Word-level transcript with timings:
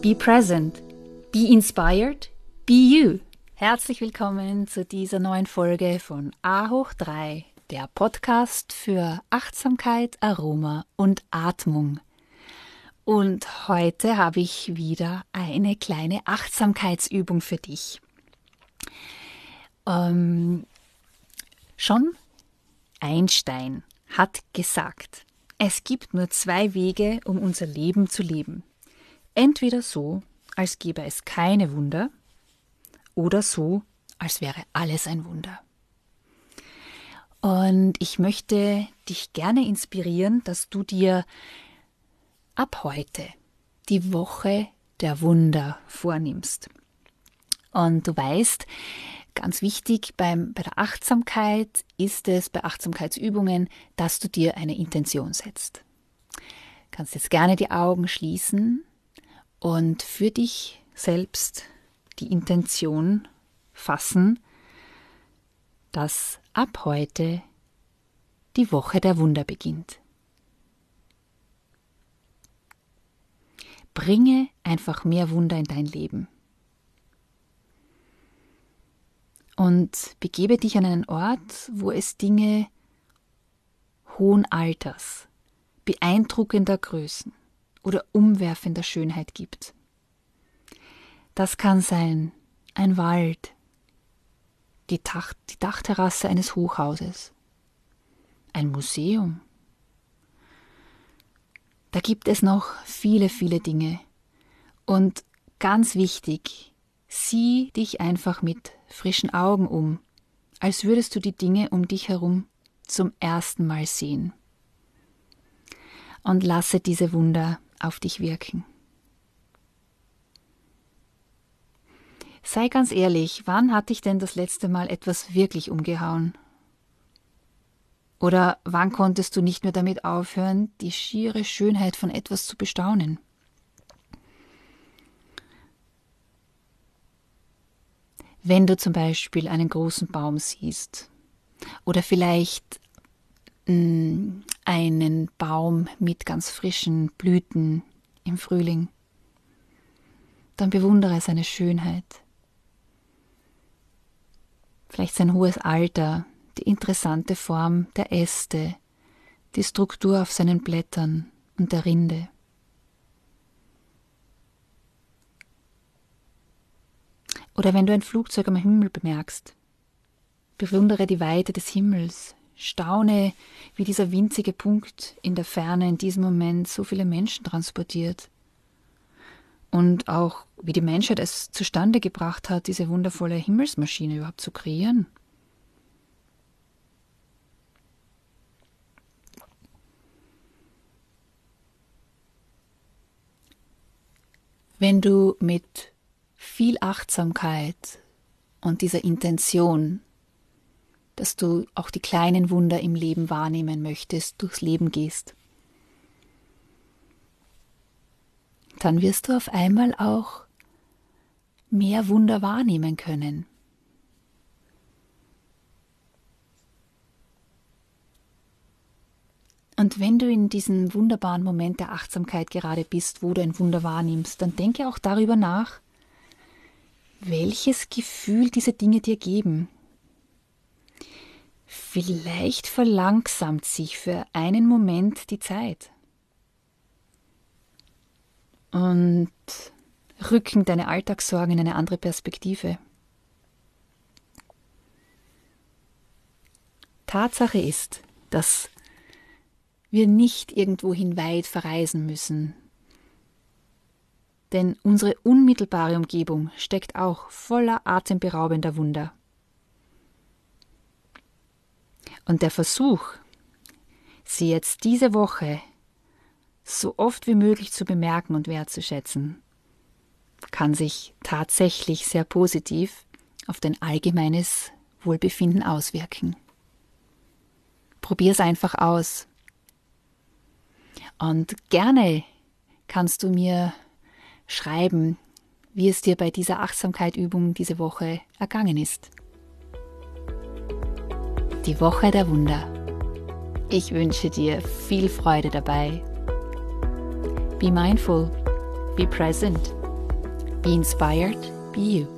be 0.00 0.14
present, 0.14 0.80
be 1.32 1.52
inspired, 1.52 2.28
be 2.66 2.74
you. 2.74 3.18
Herzlich 3.54 4.00
willkommen 4.00 4.68
zu 4.68 4.84
dieser 4.84 5.18
neuen 5.18 5.46
Folge 5.46 5.98
von 5.98 6.30
A 6.40 6.70
hoch 6.70 6.92
3, 6.92 7.44
der 7.70 7.88
Podcast 7.96 8.72
für 8.72 9.20
Achtsamkeit, 9.30 10.16
Aroma 10.20 10.86
und 10.94 11.24
Atmung. 11.32 11.98
Und 13.04 13.66
heute 13.66 14.16
habe 14.16 14.38
ich 14.38 14.76
wieder 14.76 15.24
eine 15.32 15.74
kleine 15.74 16.20
Achtsamkeitsübung 16.26 17.40
für 17.40 17.56
dich. 17.56 18.00
Ähm, 19.84 20.64
schon 21.76 22.12
Einstein 23.00 23.82
hat 24.16 24.42
gesagt, 24.52 25.26
es 25.58 25.82
gibt 25.82 26.14
nur 26.14 26.30
zwei 26.30 26.72
Wege, 26.74 27.18
um 27.24 27.38
unser 27.38 27.66
Leben 27.66 28.08
zu 28.08 28.22
leben. 28.22 28.62
Entweder 29.38 29.82
so, 29.82 30.24
als 30.56 30.80
gäbe 30.80 31.04
es 31.04 31.24
keine 31.24 31.72
Wunder, 31.72 32.10
oder 33.14 33.40
so, 33.40 33.82
als 34.18 34.40
wäre 34.40 34.64
alles 34.72 35.06
ein 35.06 35.24
Wunder. 35.24 35.60
Und 37.40 37.92
ich 38.00 38.18
möchte 38.18 38.88
dich 39.08 39.32
gerne 39.34 39.64
inspirieren, 39.64 40.42
dass 40.42 40.70
du 40.70 40.82
dir 40.82 41.24
ab 42.56 42.82
heute 42.82 43.28
die 43.88 44.12
Woche 44.12 44.66
der 44.98 45.20
Wunder 45.20 45.78
vornimmst. 45.86 46.68
Und 47.70 48.08
du 48.08 48.16
weißt, 48.16 48.66
ganz 49.36 49.62
wichtig 49.62 50.16
beim, 50.16 50.52
bei 50.52 50.64
der 50.64 50.80
Achtsamkeit 50.80 51.84
ist 51.96 52.26
es 52.26 52.50
bei 52.50 52.64
Achtsamkeitsübungen, 52.64 53.68
dass 53.94 54.18
du 54.18 54.28
dir 54.28 54.56
eine 54.56 54.76
Intention 54.76 55.32
setzt. 55.32 55.84
Du 56.32 56.42
kannst 56.90 57.14
jetzt 57.14 57.30
gerne 57.30 57.54
die 57.54 57.70
Augen 57.70 58.08
schließen 58.08 58.82
und 59.60 60.02
für 60.02 60.30
dich 60.30 60.82
selbst 60.94 61.64
die 62.18 62.30
Intention 62.30 63.28
fassen, 63.72 64.40
dass 65.92 66.40
ab 66.52 66.84
heute 66.84 67.42
die 68.56 68.70
Woche 68.72 69.00
der 69.00 69.18
Wunder 69.18 69.44
beginnt. 69.44 70.00
Bringe 73.94 74.48
einfach 74.62 75.04
mehr 75.04 75.30
Wunder 75.30 75.56
in 75.56 75.64
dein 75.64 75.86
Leben. 75.86 76.28
Und 79.56 80.16
begebe 80.20 80.56
dich 80.56 80.78
an 80.78 80.84
einen 80.84 81.04
Ort, 81.06 81.70
wo 81.72 81.90
es 81.90 82.16
Dinge 82.16 82.68
hohen 84.16 84.44
Alters, 84.50 85.26
beeindruckender 85.84 86.78
Größen 86.78 87.32
oder 87.82 88.04
umwerfender 88.12 88.82
Schönheit 88.82 89.34
gibt. 89.34 89.74
Das 91.34 91.56
kann 91.56 91.80
sein 91.80 92.32
ein 92.74 92.96
Wald, 92.96 93.54
die, 94.90 95.02
Dach, 95.02 95.34
die 95.50 95.58
Dachterrasse 95.58 96.28
eines 96.28 96.56
Hochhauses, 96.56 97.32
ein 98.52 98.70
Museum, 98.70 99.40
da 101.90 102.00
gibt 102.00 102.28
es 102.28 102.42
noch 102.42 102.74
viele, 102.84 103.28
viele 103.28 103.60
Dinge. 103.60 103.98
Und 104.84 105.24
ganz 105.58 105.94
wichtig, 105.94 106.74
sieh 107.08 107.70
dich 107.72 108.00
einfach 108.00 108.42
mit 108.42 108.72
frischen 108.86 109.32
Augen 109.32 109.66
um, 109.66 109.98
als 110.60 110.84
würdest 110.84 111.14
du 111.16 111.20
die 111.20 111.36
Dinge 111.36 111.70
um 111.70 111.88
dich 111.88 112.08
herum 112.08 112.46
zum 112.86 113.12
ersten 113.20 113.66
Mal 113.66 113.86
sehen. 113.86 114.32
Und 116.22 116.44
lasse 116.44 116.80
diese 116.80 117.12
Wunder 117.12 117.58
auf 117.80 118.00
dich 118.00 118.20
wirken. 118.20 118.64
Sei 122.42 122.68
ganz 122.68 122.92
ehrlich, 122.92 123.42
wann 123.44 123.72
hat 123.74 123.90
dich 123.90 124.00
denn 124.00 124.18
das 124.18 124.34
letzte 124.34 124.68
Mal 124.68 124.88
etwas 124.88 125.34
wirklich 125.34 125.70
umgehauen? 125.70 126.36
Oder 128.20 128.58
wann 128.64 128.90
konntest 128.90 129.36
du 129.36 129.42
nicht 129.42 129.62
mehr 129.64 129.72
damit 129.72 130.04
aufhören, 130.04 130.72
die 130.80 130.90
schiere 130.90 131.44
Schönheit 131.44 131.94
von 131.94 132.10
etwas 132.10 132.46
zu 132.46 132.56
bestaunen? 132.56 133.20
Wenn 138.42 138.66
du 138.66 138.76
zum 138.76 138.92
Beispiel 138.92 139.46
einen 139.46 139.68
großen 139.68 140.08
Baum 140.08 140.38
siehst 140.38 141.10
oder 141.84 142.02
vielleicht 142.02 142.80
einen 143.68 145.30
Baum 145.36 145.88
mit 145.98 146.24
ganz 146.24 146.50
frischen 146.50 147.10
Blüten 147.18 147.82
im 148.24 148.38
Frühling, 148.38 148.88
dann 150.56 150.70
bewundere 150.70 151.20
seine 151.20 151.44
Schönheit. 151.44 152.22
Vielleicht 154.88 155.14
sein 155.14 155.34
hohes 155.34 155.58
Alter, 155.58 156.24
die 156.56 156.62
interessante 156.62 157.36
Form 157.36 157.86
der 157.96 158.10
Äste, 158.10 158.74
die 159.54 159.64
Struktur 159.64 160.22
auf 160.22 160.32
seinen 160.32 160.62
Blättern 160.62 161.30
und 161.58 161.72
der 161.72 161.84
Rinde. 161.84 162.28
Oder 167.54 167.74
wenn 167.74 167.86
du 167.86 167.92
ein 167.92 168.02
Flugzeug 168.02 168.48
am 168.48 168.56
Himmel 168.56 168.88
bemerkst, 168.88 169.54
bewundere 170.56 171.06
die 171.06 171.20
Weite 171.20 171.52
des 171.52 171.68
Himmels, 171.68 172.34
staune, 172.58 173.32
wie 173.76 173.84
dieser 173.84 174.10
winzige 174.10 174.52
Punkt 174.52 175.16
in 175.22 175.34
der 175.36 175.44
Ferne 175.44 175.88
in 175.88 175.96
diesem 175.96 176.24
Moment 176.24 176.68
so 176.68 176.84
viele 176.84 177.04
Menschen 177.04 177.44
transportiert. 177.44 178.28
Und 179.70 180.08
auch, 180.08 180.44
wie 180.60 180.72
die 180.72 180.80
Menschheit 180.80 181.20
es 181.20 181.50
zustande 181.52 182.00
gebracht 182.00 182.50
hat, 182.50 182.66
diese 182.66 182.88
wundervolle 182.88 183.36
Himmelsmaschine 183.36 184.16
überhaupt 184.16 184.40
zu 184.40 184.50
kreieren. 184.50 185.06
Wenn 194.80 195.00
du 195.00 195.36
mit 195.40 195.92
viel 196.36 196.76
Achtsamkeit 196.80 197.98
und 198.60 198.80
dieser 198.80 199.02
Intention, 199.04 200.00
dass 201.18 201.34
du 201.34 201.66
auch 201.74 201.90
die 201.90 202.00
kleinen 202.00 202.48
Wunder 202.50 202.80
im 202.80 202.94
Leben 202.94 203.28
wahrnehmen 203.28 203.82
möchtest, 203.82 204.40
durchs 204.40 204.60
Leben 204.60 204.92
gehst, 204.92 205.34
dann 208.78 209.02
wirst 209.02 209.28
du 209.28 209.36
auf 209.36 209.48
einmal 209.48 209.94
auch 209.98 210.44
mehr 211.70 212.08
Wunder 212.08 212.40
wahrnehmen 212.40 212.96
können. 212.96 213.46
Und 219.76 220.00
wenn 220.00 220.18
du 220.18 220.30
in 220.30 220.48
diesem 220.48 220.92
wunderbaren 220.94 221.42
Moment 221.42 221.80
der 221.80 221.92
Achtsamkeit 221.92 222.50
gerade 222.50 222.84
bist, 222.84 223.22
wo 223.22 223.34
du 223.34 223.42
ein 223.42 223.58
Wunder 223.58 223.82
wahrnimmst, 223.82 224.42
dann 224.42 224.56
denke 224.56 224.88
auch 224.88 224.98
darüber 224.98 225.36
nach, 225.36 225.80
welches 227.20 227.88
Gefühl 227.88 228.50
diese 228.50 228.72
Dinge 228.72 229.00
dir 229.00 229.16
geben. 229.16 229.68
Vielleicht 231.70 232.66
verlangsamt 232.66 233.66
sich 233.66 233.98
für 233.98 234.24
einen 234.32 234.66
Moment 234.66 235.28
die 235.28 235.38
Zeit. 235.38 235.90
Und 238.70 239.30
rücken 240.30 240.64
deine 240.64 240.88
Alltagssorgen 240.88 241.52
in 241.52 241.60
eine 241.60 241.74
andere 241.74 241.98
Perspektive. 241.98 242.78
Tatsache 247.06 247.58
ist, 247.58 248.00
dass 248.30 248.70
wir 249.90 250.06
nicht 250.06 250.52
irgendwohin 250.52 251.18
weit 251.18 251.46
verreisen 251.46 252.06
müssen. 252.06 252.54
Denn 254.52 254.78
unsere 254.82 255.16
unmittelbare 255.22 255.96
Umgebung 255.96 256.50
steckt 256.56 256.94
auch 256.94 257.28
voller 257.28 257.82
atemberaubender 257.84 258.76
Wunder. 258.76 259.12
Und 262.28 262.42
der 262.42 262.50
Versuch, 262.50 263.14
sie 264.22 264.50
jetzt 264.50 264.84
diese 264.84 265.14
Woche 265.14 265.60
so 266.62 266.94
oft 266.98 267.26
wie 267.26 267.34
möglich 267.34 267.72
zu 267.72 267.86
bemerken 267.86 268.34
und 268.34 268.46
wertzuschätzen, 268.46 269.42
kann 270.50 270.74
sich 270.74 271.14
tatsächlich 271.24 272.06
sehr 272.06 272.24
positiv 272.24 273.06
auf 273.46 273.60
dein 273.60 273.80
allgemeines 273.80 274.70
Wohlbefinden 275.02 275.62
auswirken. 275.62 276.36
Probier 278.02 278.32
es 278.32 278.40
einfach 278.40 278.74
aus. 278.74 279.26
Und 281.18 281.56
gerne 281.70 282.24
kannst 282.88 283.22
du 283.22 283.30
mir 283.30 283.72
schreiben, 284.46 285.16
wie 285.72 285.88
es 285.88 286.02
dir 286.02 286.14
bei 286.14 286.30
dieser 286.30 286.60
Achtsamkeitübung 286.60 287.54
diese 287.54 287.78
Woche 287.78 288.20
ergangen 288.38 288.76
ist. 288.76 289.10
Die 291.68 291.78
Woche 291.82 292.10
der 292.10 292.26
Wunder. 292.26 292.66
Ich 293.68 293.92
wünsche 293.92 294.30
dir 294.30 294.62
viel 294.62 295.06
Freude 295.06 295.50
dabei. 295.50 296.02
Be 297.58 297.70
mindful, 297.70 298.30
be 298.96 299.06
present, 299.06 299.74
be 300.62 300.72
inspired, 300.72 301.36
be 301.74 301.80
you. 301.80 302.17